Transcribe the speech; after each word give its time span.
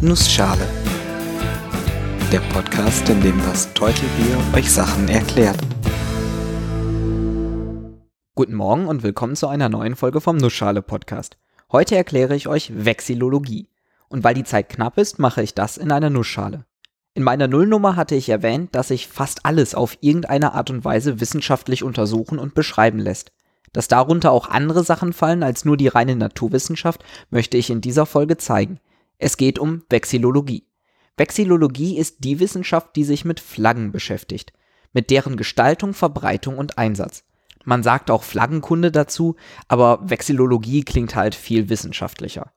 Nussschale. 0.00 0.64
Der 2.30 2.38
Podcast, 2.52 3.08
in 3.08 3.20
dem 3.20 3.36
das 3.42 3.74
Teutelbier 3.74 4.38
euch 4.54 4.70
Sachen 4.70 5.08
erklärt. 5.08 5.58
Guten 8.36 8.54
Morgen 8.54 8.86
und 8.86 9.02
willkommen 9.02 9.34
zu 9.34 9.48
einer 9.48 9.68
neuen 9.68 9.96
Folge 9.96 10.20
vom 10.20 10.36
Nussschale 10.36 10.82
Podcast. 10.82 11.36
Heute 11.72 11.96
erkläre 11.96 12.36
ich 12.36 12.46
euch 12.46 12.70
Vexillologie. 12.76 13.70
Und 14.08 14.22
weil 14.22 14.34
die 14.34 14.44
Zeit 14.44 14.68
knapp 14.68 14.98
ist, 14.98 15.18
mache 15.18 15.42
ich 15.42 15.56
das 15.56 15.76
in 15.76 15.90
einer 15.90 16.10
Nussschale. 16.10 16.64
In 17.14 17.24
meiner 17.24 17.48
Nullnummer 17.48 17.96
hatte 17.96 18.14
ich 18.14 18.28
erwähnt, 18.28 18.76
dass 18.76 18.88
sich 18.88 19.08
fast 19.08 19.44
alles 19.44 19.74
auf 19.74 19.98
irgendeine 20.00 20.54
Art 20.54 20.70
und 20.70 20.84
Weise 20.84 21.18
wissenschaftlich 21.18 21.82
untersuchen 21.82 22.38
und 22.38 22.54
beschreiben 22.54 23.00
lässt. 23.00 23.32
Dass 23.72 23.88
darunter 23.88 24.30
auch 24.30 24.48
andere 24.48 24.84
Sachen 24.84 25.12
fallen 25.12 25.42
als 25.42 25.64
nur 25.64 25.76
die 25.76 25.88
reine 25.88 26.14
Naturwissenschaft, 26.14 27.04
möchte 27.30 27.56
ich 27.56 27.68
in 27.68 27.80
dieser 27.80 28.06
Folge 28.06 28.36
zeigen. 28.36 28.78
Es 29.18 29.36
geht 29.36 29.58
um 29.58 29.82
Vexillologie. 29.90 30.64
Vexillologie 31.16 31.98
ist 31.98 32.18
die 32.24 32.38
Wissenschaft, 32.38 32.94
die 32.94 33.04
sich 33.04 33.24
mit 33.24 33.40
Flaggen 33.40 33.90
beschäftigt, 33.90 34.52
mit 34.92 35.10
deren 35.10 35.36
Gestaltung, 35.36 35.92
Verbreitung 35.92 36.56
und 36.56 36.78
Einsatz. 36.78 37.24
Man 37.64 37.82
sagt 37.82 38.10
auch 38.10 38.22
Flaggenkunde 38.22 38.92
dazu, 38.92 39.34
aber 39.66 39.98
Vexillologie 40.08 40.84
klingt 40.84 41.16
halt 41.16 41.34
viel 41.34 41.68
wissenschaftlicher. 41.68 42.52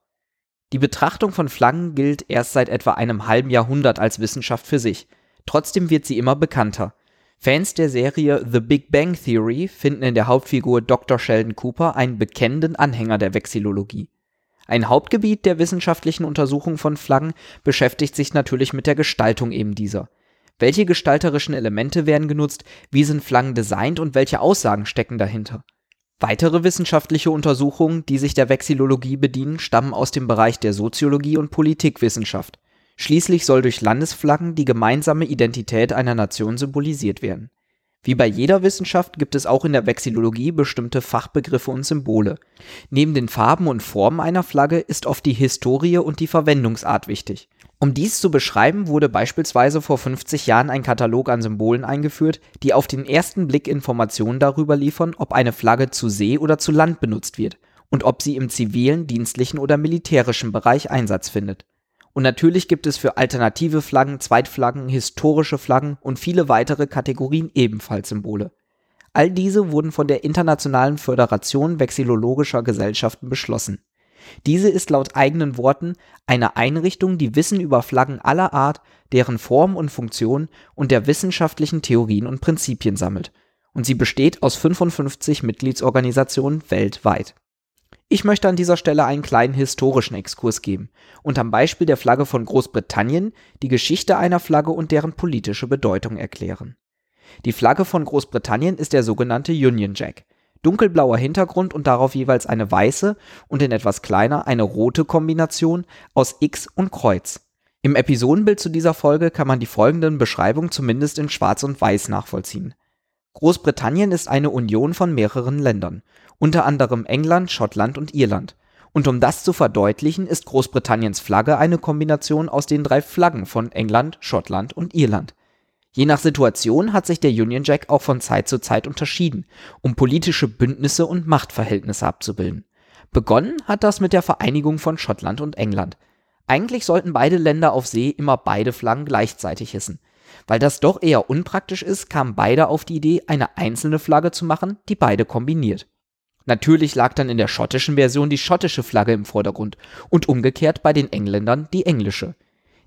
Die 0.72 0.78
Betrachtung 0.78 1.32
von 1.32 1.48
Flaggen 1.48 1.94
gilt 1.94 2.24
erst 2.30 2.52
seit 2.52 2.68
etwa 2.68 2.92
einem 2.92 3.26
halben 3.26 3.50
Jahrhundert 3.50 3.98
als 3.98 4.20
Wissenschaft 4.20 4.66
für 4.66 4.78
sich. 4.78 5.08
Trotzdem 5.44 5.90
wird 5.90 6.06
sie 6.06 6.16
immer 6.16 6.36
bekannter. 6.36 6.94
Fans 7.38 7.74
der 7.74 7.90
Serie 7.90 8.46
The 8.50 8.60
Big 8.60 8.92
Bang 8.92 9.14
Theory 9.14 9.66
finden 9.66 10.04
in 10.04 10.14
der 10.14 10.28
Hauptfigur 10.28 10.80
Dr. 10.80 11.18
Sheldon 11.18 11.56
Cooper 11.56 11.96
einen 11.96 12.16
bekennenden 12.16 12.76
Anhänger 12.76 13.18
der 13.18 13.34
Vexillologie. 13.34 14.08
Ein 14.66 14.88
Hauptgebiet 14.88 15.44
der 15.44 15.58
wissenschaftlichen 15.58 16.24
Untersuchung 16.24 16.78
von 16.78 16.96
Flaggen 16.96 17.32
beschäftigt 17.64 18.14
sich 18.14 18.34
natürlich 18.34 18.72
mit 18.72 18.86
der 18.86 18.94
Gestaltung 18.94 19.52
eben 19.52 19.74
dieser. 19.74 20.08
Welche 20.58 20.86
gestalterischen 20.86 21.54
Elemente 21.54 22.06
werden 22.06 22.28
genutzt, 22.28 22.64
wie 22.90 23.04
sind 23.04 23.24
Flaggen 23.24 23.54
designt 23.54 23.98
und 23.98 24.14
welche 24.14 24.40
Aussagen 24.40 24.86
stecken 24.86 25.18
dahinter? 25.18 25.64
Weitere 26.20 26.62
wissenschaftliche 26.62 27.32
Untersuchungen, 27.32 28.06
die 28.06 28.18
sich 28.18 28.32
der 28.34 28.48
Vexillologie 28.48 29.16
bedienen, 29.16 29.58
stammen 29.58 29.92
aus 29.92 30.12
dem 30.12 30.28
Bereich 30.28 30.60
der 30.60 30.72
Soziologie 30.72 31.36
und 31.36 31.50
Politikwissenschaft. 31.50 32.60
Schließlich 32.96 33.44
soll 33.44 33.62
durch 33.62 33.80
Landesflaggen 33.80 34.54
die 34.54 34.64
gemeinsame 34.64 35.24
Identität 35.24 35.92
einer 35.92 36.14
Nation 36.14 36.58
symbolisiert 36.58 37.22
werden. 37.22 37.50
Wie 38.04 38.16
bei 38.16 38.26
jeder 38.26 38.64
Wissenschaft 38.64 39.16
gibt 39.16 39.36
es 39.36 39.46
auch 39.46 39.64
in 39.64 39.72
der 39.72 39.86
Vexillologie 39.86 40.50
bestimmte 40.50 41.00
Fachbegriffe 41.00 41.70
und 41.70 41.86
Symbole. 41.86 42.34
Neben 42.90 43.14
den 43.14 43.28
Farben 43.28 43.68
und 43.68 43.80
Formen 43.80 44.18
einer 44.18 44.42
Flagge 44.42 44.80
ist 44.80 45.06
oft 45.06 45.24
die 45.24 45.32
Historie 45.32 45.98
und 45.98 46.18
die 46.18 46.26
Verwendungsart 46.26 47.06
wichtig. 47.06 47.48
Um 47.78 47.94
dies 47.94 48.20
zu 48.20 48.32
beschreiben, 48.32 48.88
wurde 48.88 49.08
beispielsweise 49.08 49.80
vor 49.80 49.98
50 49.98 50.48
Jahren 50.48 50.68
ein 50.68 50.82
Katalog 50.82 51.28
an 51.28 51.42
Symbolen 51.42 51.84
eingeführt, 51.84 52.40
die 52.64 52.74
auf 52.74 52.88
den 52.88 53.06
ersten 53.06 53.46
Blick 53.46 53.68
Informationen 53.68 54.40
darüber 54.40 54.76
liefern, 54.76 55.14
ob 55.16 55.32
eine 55.32 55.52
Flagge 55.52 55.90
zu 55.90 56.08
See 56.08 56.38
oder 56.38 56.58
zu 56.58 56.72
Land 56.72 56.98
benutzt 56.98 57.38
wird 57.38 57.58
und 57.88 58.02
ob 58.02 58.22
sie 58.22 58.34
im 58.34 58.48
zivilen, 58.48 59.06
dienstlichen 59.06 59.60
oder 59.60 59.76
militärischen 59.76 60.50
Bereich 60.50 60.90
Einsatz 60.90 61.28
findet. 61.28 61.66
Und 62.12 62.22
natürlich 62.22 62.68
gibt 62.68 62.86
es 62.86 62.98
für 62.98 63.16
alternative 63.16 63.80
Flaggen, 63.80 64.20
Zweitflaggen, 64.20 64.88
historische 64.88 65.58
Flaggen 65.58 65.96
und 66.00 66.18
viele 66.18 66.48
weitere 66.48 66.86
Kategorien 66.86 67.50
ebenfalls 67.54 68.10
Symbole. 68.10 68.52
All 69.14 69.30
diese 69.30 69.72
wurden 69.72 69.92
von 69.92 70.06
der 70.06 70.24
Internationalen 70.24 70.98
Föderation 70.98 71.80
Vexillologischer 71.80 72.62
Gesellschaften 72.62 73.28
beschlossen 73.28 73.80
diese 74.46 74.68
ist 74.68 74.90
laut 74.90 75.14
eigenen 75.16 75.56
Worten 75.56 75.94
eine 76.26 76.56
Einrichtung, 76.56 77.18
die 77.18 77.34
Wissen 77.34 77.60
über 77.60 77.82
Flaggen 77.82 78.20
aller 78.20 78.52
Art, 78.52 78.80
deren 79.12 79.38
Form 79.38 79.76
und 79.76 79.90
Funktion 79.90 80.48
und 80.74 80.90
der 80.90 81.06
wissenschaftlichen 81.06 81.82
Theorien 81.82 82.26
und 82.26 82.40
Prinzipien 82.40 82.96
sammelt, 82.96 83.32
und 83.74 83.86
sie 83.86 83.94
besteht 83.94 84.42
aus 84.42 84.56
55 84.56 85.42
Mitgliedsorganisationen 85.42 86.62
weltweit. 86.68 87.34
Ich 88.12 88.24
möchte 88.24 88.46
an 88.46 88.56
dieser 88.56 88.76
Stelle 88.76 89.06
einen 89.06 89.22
kleinen 89.22 89.54
historischen 89.54 90.14
Exkurs 90.14 90.60
geben 90.60 90.90
und 91.22 91.38
am 91.38 91.50
Beispiel 91.50 91.86
der 91.86 91.96
Flagge 91.96 92.26
von 92.26 92.44
Großbritannien 92.44 93.32
die 93.62 93.68
Geschichte 93.68 94.18
einer 94.18 94.38
Flagge 94.38 94.70
und 94.70 94.90
deren 94.90 95.14
politische 95.14 95.66
Bedeutung 95.66 96.18
erklären. 96.18 96.76
Die 97.46 97.54
Flagge 97.54 97.86
von 97.86 98.04
Großbritannien 98.04 98.76
ist 98.76 98.92
der 98.92 99.02
sogenannte 99.02 99.52
Union 99.52 99.94
Jack, 99.94 100.26
dunkelblauer 100.60 101.16
Hintergrund 101.16 101.72
und 101.72 101.86
darauf 101.86 102.14
jeweils 102.14 102.44
eine 102.44 102.70
weiße 102.70 103.16
und 103.48 103.62
in 103.62 103.72
etwas 103.72 104.02
kleiner 104.02 104.46
eine 104.46 104.64
rote 104.64 105.06
Kombination 105.06 105.86
aus 106.12 106.36
X 106.40 106.68
und 106.74 106.92
Kreuz. 106.92 107.40
Im 107.80 107.96
Episodenbild 107.96 108.60
zu 108.60 108.68
dieser 108.68 108.92
Folge 108.92 109.30
kann 109.30 109.48
man 109.48 109.58
die 109.58 109.64
folgenden 109.64 110.18
Beschreibungen 110.18 110.70
zumindest 110.70 111.18
in 111.18 111.30
Schwarz 111.30 111.62
und 111.62 111.80
Weiß 111.80 112.10
nachvollziehen. 112.10 112.74
Großbritannien 113.34 114.12
ist 114.12 114.28
eine 114.28 114.50
Union 114.50 114.92
von 114.92 115.14
mehreren 115.14 115.58
Ländern, 115.58 116.02
unter 116.42 116.66
anderem 116.66 117.06
England, 117.06 117.52
Schottland 117.52 117.96
und 117.96 118.16
Irland. 118.16 118.56
Und 118.90 119.06
um 119.06 119.20
das 119.20 119.44
zu 119.44 119.52
verdeutlichen, 119.52 120.26
ist 120.26 120.44
Großbritanniens 120.46 121.20
Flagge 121.20 121.56
eine 121.56 121.78
Kombination 121.78 122.48
aus 122.48 122.66
den 122.66 122.82
drei 122.82 123.00
Flaggen 123.00 123.46
von 123.46 123.70
England, 123.70 124.18
Schottland 124.18 124.76
und 124.76 124.92
Irland. 124.92 125.36
Je 125.92 126.04
nach 126.04 126.18
Situation 126.18 126.92
hat 126.92 127.06
sich 127.06 127.20
der 127.20 127.30
Union 127.30 127.62
Jack 127.62 127.90
auch 127.90 128.02
von 128.02 128.20
Zeit 128.20 128.48
zu 128.48 128.58
Zeit 128.58 128.88
unterschieden, 128.88 129.46
um 129.82 129.94
politische 129.94 130.48
Bündnisse 130.48 131.06
und 131.06 131.28
Machtverhältnisse 131.28 132.08
abzubilden. 132.08 132.64
Begonnen 133.12 133.58
hat 133.66 133.84
das 133.84 134.00
mit 134.00 134.12
der 134.12 134.22
Vereinigung 134.22 134.80
von 134.80 134.98
Schottland 134.98 135.40
und 135.40 135.56
England. 135.56 135.96
Eigentlich 136.48 136.84
sollten 136.84 137.12
beide 137.12 137.36
Länder 137.36 137.72
auf 137.72 137.86
See 137.86 138.08
immer 138.08 138.36
beide 138.36 138.72
Flaggen 138.72 139.04
gleichzeitig 139.04 139.70
hissen. 139.70 140.00
Weil 140.48 140.58
das 140.58 140.80
doch 140.80 141.00
eher 141.02 141.30
unpraktisch 141.30 141.84
ist, 141.84 142.10
kamen 142.10 142.34
beide 142.34 142.66
auf 142.66 142.84
die 142.84 142.96
Idee, 142.96 143.22
eine 143.28 143.56
einzelne 143.56 144.00
Flagge 144.00 144.32
zu 144.32 144.44
machen, 144.44 144.80
die 144.88 144.96
beide 144.96 145.24
kombiniert. 145.24 145.86
Natürlich 146.44 146.94
lag 146.94 147.14
dann 147.14 147.28
in 147.28 147.38
der 147.38 147.48
schottischen 147.48 147.94
Version 147.94 148.30
die 148.30 148.38
schottische 148.38 148.82
Flagge 148.82 149.12
im 149.12 149.24
Vordergrund 149.24 149.76
und 150.08 150.28
umgekehrt 150.28 150.82
bei 150.82 150.92
den 150.92 151.12
Engländern 151.12 151.68
die 151.72 151.86
englische. 151.86 152.34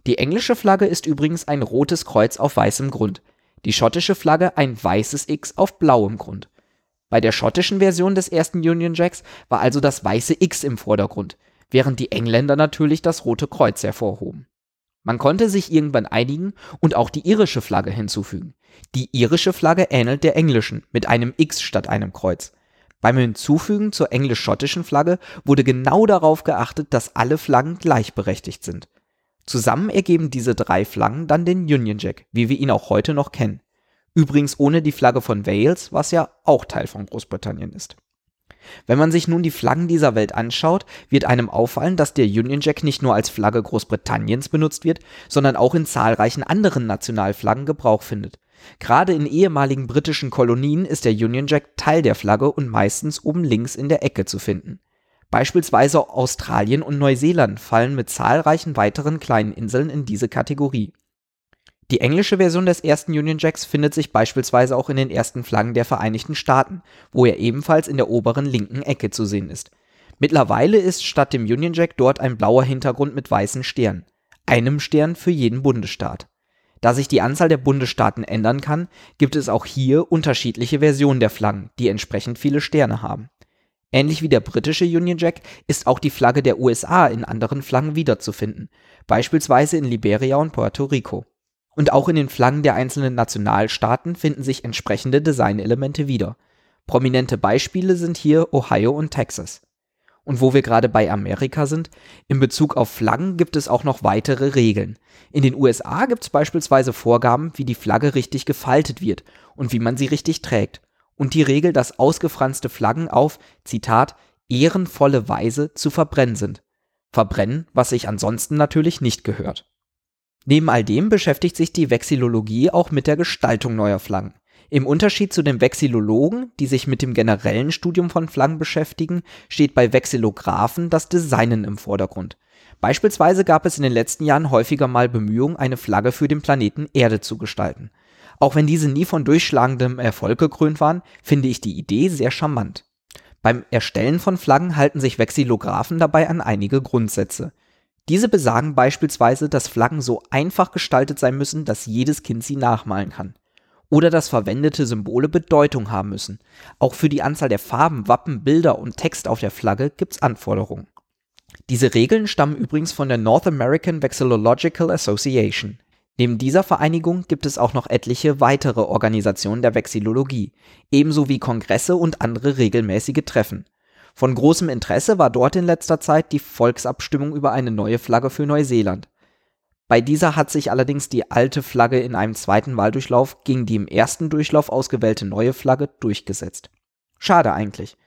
Die 0.08 0.18
englische 0.18 0.56
Flagge 0.56 0.86
ist 0.86 1.06
übrigens 1.06 1.48
ein 1.48 1.62
rotes 1.62 2.06
Kreuz 2.06 2.38
auf 2.38 2.58
weißem 2.58 2.92
Grund, 2.92 3.22
die 3.66 3.74
schottische 3.74 4.14
Flagge 4.16 4.58
ein 4.58 4.82
weißes 4.82 5.28
X 5.30 5.58
auf 5.58 5.80
blauem 5.80 6.18
Grund. 6.18 6.50
Bei 7.10 7.22
der 7.22 7.32
schottischen 7.32 7.80
Version 7.80 8.14
des 8.14 8.28
ersten 8.28 8.60
Union 8.60 8.94
Jacks 8.94 9.24
war 9.50 9.60
also 9.60 9.80
das 9.80 10.04
weiße 10.04 10.36
X 10.40 10.64
im 10.64 10.78
Vordergrund, 10.78 11.38
während 11.72 12.00
die 12.00 12.12
Engländer 12.12 12.56
natürlich 12.56 13.02
das 13.02 13.26
rote 13.26 13.48
Kreuz 13.48 13.84
hervorhoben. 13.84 14.48
Man 15.04 15.18
konnte 15.18 15.50
sich 15.50 15.72
irgendwann 15.72 16.08
einigen 16.08 16.54
und 16.80 16.96
auch 16.96 17.10
die 17.10 17.28
irische 17.28 17.62
Flagge 17.62 17.92
hinzufügen. 17.92 18.56
Die 18.96 19.10
irische 19.12 19.54
Flagge 19.54 19.88
ähnelt 19.92 20.24
der 20.24 20.36
englischen 20.36 20.84
mit 20.92 21.08
einem 21.08 21.34
X 21.38 21.62
statt 21.62 21.88
einem 21.88 22.12
Kreuz. 22.12 22.54
Beim 23.06 23.18
Hinzufügen 23.18 23.92
zur 23.92 24.12
englisch-schottischen 24.12 24.84
Flagge 24.84 25.20
wurde 25.44 25.64
genau 25.64 26.08
darauf 26.08 26.44
geachtet, 26.44 26.88
dass 26.90 27.16
alle 27.16 27.38
Flaggen 27.38 27.78
gleichberechtigt 27.78 28.64
sind. 28.64 28.88
Zusammen 29.46 29.92
ergeben 29.92 30.32
diese 30.32 30.56
drei 30.56 30.86
Flaggen 30.86 31.28
dann 31.28 31.46
den 31.46 31.66
Union 31.72 32.00
Jack, 32.00 32.26
wie 32.32 32.50
wir 32.50 32.58
ihn 32.58 32.72
auch 32.72 32.90
heute 32.90 33.14
noch 33.14 33.32
kennen. 33.32 33.62
Übrigens 34.16 34.60
ohne 34.60 34.82
die 34.82 34.92
Flagge 34.92 35.22
von 35.22 35.46
Wales, 35.46 35.94
was 35.94 36.10
ja 36.10 36.32
auch 36.46 36.66
Teil 36.66 36.88
von 36.88 37.06
Großbritannien 37.06 37.74
ist. 37.74 37.96
Wenn 38.88 38.98
man 38.98 39.12
sich 39.12 39.28
nun 39.28 39.44
die 39.44 39.52
Flaggen 39.52 39.88
dieser 39.88 40.16
Welt 40.16 40.34
anschaut, 40.34 40.88
wird 41.08 41.26
einem 41.26 41.52
auffallen, 41.52 41.98
dass 41.98 42.16
der 42.16 42.26
Union 42.26 42.62
Jack 42.62 42.84
nicht 42.84 43.04
nur 43.04 43.14
als 43.14 43.30
Flagge 43.30 43.62
Großbritanniens 43.62 44.50
benutzt 44.50 44.84
wird, 44.84 44.98
sondern 45.30 45.58
auch 45.58 45.76
in 45.76 45.86
zahlreichen 45.86 46.42
anderen 46.42 46.88
Nationalflaggen 46.88 47.68
Gebrauch 47.68 48.02
findet. 48.02 48.40
Gerade 48.80 49.14
in 49.14 49.26
ehemaligen 49.26 49.88
britischen 49.88 50.30
Kolonien 50.30 50.86
ist 50.86 51.06
der 51.06 51.14
Union 51.14 51.48
Jack 51.48 51.78
Teil 51.78 52.02
der 52.02 52.16
Flagge 52.16 52.52
und 52.52 52.70
meistens 52.70 53.24
oben 53.24 53.44
links 53.44 53.76
in 53.76 53.90
der 53.90 54.04
Ecke 54.04 54.26
zu 54.26 54.40
finden. 54.40 54.80
Beispielsweise 55.32 56.10
Australien 56.10 56.82
und 56.82 56.98
Neuseeland 56.98 57.60
fallen 57.60 57.96
mit 57.96 58.10
zahlreichen 58.10 58.76
weiteren 58.78 59.20
kleinen 59.20 59.54
Inseln 59.54 59.90
in 59.90 60.06
diese 60.06 60.30
Kategorie. 60.30 60.94
Die 61.92 62.02
englische 62.02 62.38
Version 62.38 62.66
des 62.66 62.80
ersten 62.80 63.12
Union 63.12 63.38
Jacks 63.38 63.64
findet 63.64 63.94
sich 63.94 64.12
beispielsweise 64.12 64.76
auch 64.76 64.90
in 64.90 64.98
den 64.98 65.12
ersten 65.12 65.44
Flaggen 65.44 65.74
der 65.76 65.86
Vereinigten 65.86 66.34
Staaten, 66.34 66.82
wo 67.12 67.26
er 67.26 67.38
ebenfalls 67.38 67.88
in 67.88 67.98
der 67.98 68.10
oberen 68.10 68.46
linken 68.46 68.82
Ecke 68.82 69.12
zu 69.12 69.26
sehen 69.26 69.50
ist. 69.50 69.70
Mittlerweile 70.18 70.78
ist 70.78 71.06
statt 71.06 71.34
dem 71.34 71.44
Union 71.44 71.74
Jack 71.74 71.98
dort 71.98 72.20
ein 72.20 72.38
blauer 72.38 72.64
Hintergrund 72.64 73.14
mit 73.14 73.30
weißen 73.30 73.64
Sternen, 73.64 74.06
einem 74.46 74.80
Stern 74.80 75.16
für 75.16 75.32
jeden 75.32 75.62
Bundesstaat. 75.62 76.28
Da 76.82 76.94
sich 76.94 77.08
die 77.08 77.22
Anzahl 77.22 77.50
der 77.50 77.58
Bundesstaaten 77.58 78.24
ändern 78.24 78.62
kann, 78.62 78.88
gibt 79.18 79.36
es 79.36 79.50
auch 79.50 79.66
hier 79.66 80.12
unterschiedliche 80.12 80.80
Versionen 80.80 81.20
der 81.20 81.30
Flaggen, 81.30 81.70
die 81.80 81.90
entsprechend 81.90 82.38
viele 82.38 82.62
Sterne 82.62 83.02
haben. 83.02 83.30
Ähnlich 83.92 84.22
wie 84.22 84.30
der 84.30 84.42
britische 84.42 84.86
Union 84.86 85.18
Jack 85.18 85.42
ist 85.68 85.88
auch 85.88 86.00
die 86.00 86.10
Flagge 86.10 86.44
der 86.44 86.60
USA 86.60 87.08
in 87.08 87.24
anderen 87.24 87.62
Flaggen 87.62 87.96
wiederzufinden, 87.96 88.70
beispielsweise 89.08 89.78
in 89.78 89.86
Liberia 89.86 90.36
und 90.36 90.52
Puerto 90.52 90.86
Rico. 90.86 91.26
Und 91.76 91.94
auch 91.94 92.10
in 92.10 92.16
den 92.16 92.30
Flaggen 92.30 92.64
der 92.64 92.76
einzelnen 92.76 93.16
Nationalstaaten 93.16 94.16
finden 94.16 94.44
sich 94.44 94.64
entsprechende 94.64 95.22
Designelemente 95.22 96.08
wieder. 96.08 96.38
Prominente 96.88 97.38
Beispiele 97.38 97.96
sind 97.96 98.18
hier 98.18 98.54
Ohio 98.54 98.92
und 98.92 99.12
Texas. 99.12 99.62
Und 100.26 100.42
wo 100.42 100.54
wir 100.54 100.64
gerade 100.64 100.90
bei 100.90 101.10
Amerika 101.12 101.68
sind, 101.68 101.90
in 102.28 102.40
Bezug 102.40 102.76
auf 102.76 102.90
Flaggen 102.90 103.38
gibt 103.38 103.56
es 103.56 103.68
auch 103.68 103.84
noch 103.84 104.04
weitere 104.04 104.56
Regeln. 104.56 104.98
In 105.32 105.44
den 105.44 105.56
USA 105.56 106.08
gibt 106.08 106.24
es 106.24 106.30
beispielsweise 106.32 106.94
Vorgaben, 106.94 107.52
wie 107.56 107.64
die 107.64 107.76
Flagge 107.76 108.16
richtig 108.16 108.46
gefaltet 108.46 109.02
wird 109.02 109.24
und 109.56 109.72
wie 109.72 109.80
man 109.80 109.98
sie 109.98 110.08
richtig 110.08 110.42
trägt. 110.42 110.82
Und 111.16 111.36
die 111.36 111.44
Regel, 111.44 111.72
dass 111.74 112.00
ausgefranste 112.00 112.70
Flaggen 112.70 113.08
auf, 113.08 113.40
Zitat, 113.64 114.16
ehrenvolle 114.50 115.30
Weise 115.30 115.74
zu 115.76 115.92
verbrennen 115.92 116.36
sind. 116.36 116.64
Verbrennen, 117.14 117.68
was 117.74 117.90
sich 117.90 118.10
ansonsten 118.10 118.58
natürlich 118.58 119.02
nicht 119.02 119.24
gehört. 119.24 119.70
Neben 120.46 120.70
all 120.70 120.84
dem 120.84 121.10
beschäftigt 121.10 121.56
sich 121.56 121.72
die 121.72 121.90
Vexillologie 121.90 122.72
auch 122.72 122.92
mit 122.92 123.08
der 123.08 123.16
Gestaltung 123.16 123.76
neuer 123.76 124.00
Flaggen. 124.00 124.34
Im 124.70 124.88
Unterschied 124.88 125.32
zu 125.32 125.44
den 125.44 125.62
Vexillologen, 125.62 126.52
die 126.60 126.66
sich 126.66 126.88
mit 126.88 127.02
dem 127.02 127.14
generellen 127.14 127.72
Studium 127.72 128.10
von 128.10 128.28
Flaggen 128.28 128.58
beschäftigen, 128.58 129.22
steht 129.48 129.76
bei 129.76 129.94
Vexillographen 129.94 130.90
das 130.90 131.08
Designen 131.08 131.64
im 131.64 131.78
Vordergrund. 131.78 132.38
Beispielsweise 132.82 133.46
gab 133.46 133.66
es 133.66 133.78
in 133.78 133.84
den 133.84 133.92
letzten 133.92 134.26
Jahren 134.26 134.50
häufiger 134.50 134.88
mal 134.88 135.08
Bemühungen, 135.08 135.56
eine 135.56 135.78
Flagge 135.78 136.12
für 136.12 136.28
den 136.28 136.42
Planeten 136.42 136.88
Erde 136.94 137.22
zu 137.22 137.38
gestalten. 137.38 137.92
Auch 138.40 138.56
wenn 138.56 138.68
diese 138.68 138.90
nie 138.90 139.06
von 139.06 139.24
durchschlagendem 139.24 140.00
Erfolg 140.00 140.40
gekrönt 140.40 140.80
waren, 140.80 141.04
finde 141.24 141.48
ich 141.48 141.62
die 141.62 141.78
Idee 141.78 142.10
sehr 142.10 142.32
charmant. 142.32 142.86
Beim 143.42 143.64
Erstellen 143.70 144.20
von 144.20 144.38
Flaggen 144.38 144.76
halten 144.76 145.00
sich 145.00 145.20
Vexillographen 145.20 146.00
dabei 146.00 146.28
an 146.28 146.42
einige 146.42 146.82
Grundsätze. 146.82 147.54
Diese 148.10 148.30
besagen 148.30 148.76
beispielsweise, 148.76 149.48
dass 149.48 149.68
Flaggen 149.68 150.02
so 150.02 150.22
einfach 150.32 150.72
gestaltet 150.72 151.20
sein 151.20 151.38
müssen, 151.38 151.66
dass 151.66 151.86
jedes 151.86 152.24
Kind 152.24 152.44
sie 152.44 152.56
nachmalen 152.56 153.12
kann 153.12 153.36
oder 153.90 154.10
dass 154.10 154.30
verwendete 154.30 154.86
Symbole 154.86 155.30
Bedeutung 155.30 155.92
haben 155.92 156.10
müssen. 156.10 156.40
Auch 156.80 156.94
für 156.94 157.10
die 157.10 157.22
Anzahl 157.22 157.50
der 157.50 157.60
Farben, 157.60 158.08
Wappen, 158.08 158.44
Bilder 158.44 158.80
und 158.80 158.98
Text 158.98 159.28
auf 159.28 159.40
der 159.40 159.52
Flagge 159.52 159.90
gibt 159.90 160.14
es 160.14 160.22
Anforderungen. 160.22 160.88
Diese 161.70 161.94
Regeln 161.94 162.28
stammen 162.28 162.58
übrigens 162.58 162.92
von 162.92 163.08
der 163.08 163.18
North 163.18 163.48
American 163.48 164.02
Vexillological 164.02 164.92
Association. 164.92 165.80
Neben 166.18 166.38
dieser 166.38 166.64
Vereinigung 166.64 167.26
gibt 167.28 167.46
es 167.46 167.58
auch 167.58 167.74
noch 167.74 167.90
etliche 167.90 168.40
weitere 168.40 168.82
Organisationen 168.82 169.62
der 169.62 169.76
Vexillologie, 169.76 170.54
ebenso 170.92 171.28
wie 171.28 171.40
Kongresse 171.40 171.96
und 171.96 172.22
andere 172.22 172.58
regelmäßige 172.58 173.24
Treffen. 173.26 173.66
Von 174.14 174.34
großem 174.34 174.70
Interesse 174.70 175.18
war 175.18 175.30
dort 175.30 175.58
in 175.58 175.66
letzter 175.66 176.00
Zeit 176.00 176.32
die 176.32 176.40
Volksabstimmung 176.40 177.36
über 177.36 177.52
eine 177.52 177.72
neue 177.72 178.00
Flagge 178.00 178.30
für 178.30 178.46
Neuseeland. 178.46 179.10
Bei 179.88 180.02
dieser 180.02 180.36
hat 180.36 180.50
sich 180.50 180.72
allerdings 180.72 181.10
die 181.10 181.30
alte 181.30 181.62
Flagge 181.62 182.00
in 182.00 182.16
einem 182.16 182.34
zweiten 182.34 182.76
Wahldurchlauf 182.76 183.44
gegen 183.44 183.66
die 183.66 183.76
im 183.76 183.88
ersten 183.88 184.30
Durchlauf 184.30 184.70
ausgewählte 184.70 185.26
neue 185.26 185.54
Flagge 185.54 185.90
durchgesetzt. 186.00 186.72
Schade 187.20 187.54
eigentlich. 187.54 187.98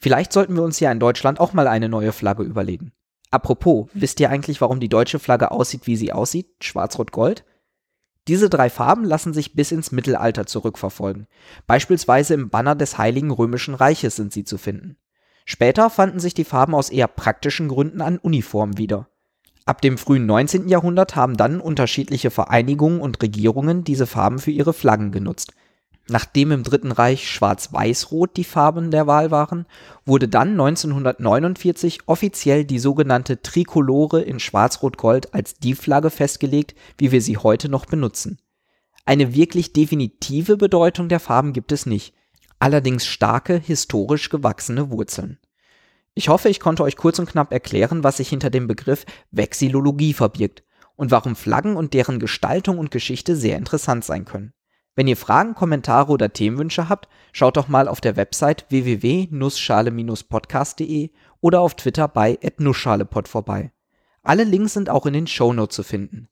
Vielleicht 0.00 0.32
sollten 0.32 0.56
wir 0.56 0.62
uns 0.62 0.78
hier 0.78 0.90
in 0.90 1.00
Deutschland 1.00 1.40
auch 1.40 1.52
mal 1.52 1.68
eine 1.68 1.88
neue 1.88 2.12
Flagge 2.12 2.42
überlegen. 2.42 2.92
Apropos, 3.30 3.88
wisst 3.94 4.18
ihr 4.18 4.28
eigentlich, 4.28 4.60
warum 4.60 4.80
die 4.80 4.88
deutsche 4.88 5.20
Flagge 5.20 5.52
aussieht, 5.52 5.86
wie 5.86 5.96
sie 5.96 6.12
aussieht? 6.12 6.48
Schwarz-Rot-Gold? 6.62 7.44
Diese 8.26 8.50
drei 8.50 8.68
Farben 8.68 9.04
lassen 9.04 9.32
sich 9.32 9.54
bis 9.54 9.72
ins 9.72 9.92
Mittelalter 9.92 10.46
zurückverfolgen. 10.46 11.26
Beispielsweise 11.66 12.34
im 12.34 12.50
Banner 12.50 12.74
des 12.74 12.98
Heiligen 12.98 13.30
Römischen 13.30 13.74
Reiches 13.74 14.16
sind 14.16 14.32
sie 14.32 14.44
zu 14.44 14.58
finden. 14.58 14.96
Später 15.46 15.90
fanden 15.90 16.20
sich 16.20 16.34
die 16.34 16.44
Farben 16.44 16.74
aus 16.74 16.90
eher 16.90 17.08
praktischen 17.08 17.68
Gründen 17.68 18.02
an 18.02 18.18
Uniformen 18.18 18.78
wieder. 18.78 19.08
Ab 19.66 19.82
dem 19.82 19.98
frühen 19.98 20.26
19. 20.26 20.68
Jahrhundert 20.68 21.16
haben 21.16 21.36
dann 21.36 21.60
unterschiedliche 21.60 22.30
Vereinigungen 22.30 23.00
und 23.00 23.22
Regierungen 23.22 23.84
diese 23.84 24.06
Farben 24.06 24.38
für 24.38 24.50
ihre 24.50 24.72
Flaggen 24.72 25.12
genutzt. 25.12 25.52
Nachdem 26.08 26.50
im 26.50 26.64
Dritten 26.64 26.90
Reich 26.90 27.30
Schwarz-Weiß-Rot 27.30 28.36
die 28.36 28.44
Farben 28.44 28.90
der 28.90 29.06
Wahl 29.06 29.30
waren, 29.30 29.66
wurde 30.04 30.26
dann 30.26 30.50
1949 30.50 32.00
offiziell 32.06 32.64
die 32.64 32.80
sogenannte 32.80 33.42
Trikolore 33.42 34.20
in 34.20 34.40
Schwarz-Rot-Gold 34.40 35.34
als 35.34 35.54
die 35.54 35.74
Flagge 35.74 36.10
festgelegt, 36.10 36.74
wie 36.98 37.12
wir 37.12 37.22
sie 37.22 37.36
heute 37.36 37.68
noch 37.68 37.86
benutzen. 37.86 38.38
Eine 39.04 39.34
wirklich 39.34 39.72
definitive 39.72 40.56
Bedeutung 40.56 41.08
der 41.08 41.20
Farben 41.20 41.52
gibt 41.52 41.70
es 41.70 41.86
nicht, 41.86 42.12
allerdings 42.58 43.06
starke 43.06 43.56
historisch 43.56 44.30
gewachsene 44.30 44.90
Wurzeln. 44.90 45.38
Ich 46.14 46.28
hoffe, 46.28 46.48
ich 46.48 46.60
konnte 46.60 46.82
euch 46.82 46.96
kurz 46.96 47.18
und 47.18 47.28
knapp 47.28 47.52
erklären, 47.52 48.04
was 48.04 48.18
sich 48.18 48.28
hinter 48.28 48.50
dem 48.50 48.66
Begriff 48.66 49.06
Vexillologie 49.30 50.12
verbirgt 50.12 50.64
und 50.96 51.10
warum 51.10 51.36
Flaggen 51.36 51.76
und 51.76 51.94
deren 51.94 52.18
Gestaltung 52.18 52.78
und 52.78 52.90
Geschichte 52.90 53.36
sehr 53.36 53.56
interessant 53.56 54.04
sein 54.04 54.24
können. 54.24 54.52
Wenn 54.96 55.08
ihr 55.08 55.16
Fragen, 55.16 55.54
Kommentare 55.54 56.12
oder 56.12 56.32
Themenwünsche 56.32 56.88
habt, 56.88 57.08
schaut 57.32 57.56
doch 57.56 57.68
mal 57.68 57.86
auf 57.88 58.00
der 58.00 58.16
Website 58.16 58.66
www.nussschale-podcast.de 58.68 61.10
oder 61.40 61.60
auf 61.60 61.76
Twitter 61.76 62.08
bei 62.08 62.38
@nussschalepod 62.58 63.28
vorbei. 63.28 63.70
Alle 64.22 64.44
Links 64.44 64.74
sind 64.74 64.90
auch 64.90 65.06
in 65.06 65.14
den 65.14 65.26
Shownotes 65.26 65.76
zu 65.76 65.84
finden. 65.84 66.28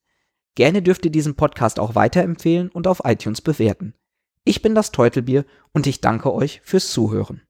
Gerne 0.55 0.83
dürft 0.83 1.07
ihr 1.07 1.13
diesen 1.13 1.37
Podcast 1.37 1.81
auch 1.81 1.95
weiterempfehlen 1.95 2.69
und 2.69 2.87
auf 2.87 3.01
iTunes 3.05 3.41
bewerten. 3.41 3.95
Ich 4.45 4.61
bin 4.61 4.75
das 4.75 4.93
Teutelbier 4.93 5.47
und 5.73 5.87
ich 5.87 6.01
danke 6.01 6.35
euch 6.35 6.61
fürs 6.65 6.91
Zuhören. 6.91 7.43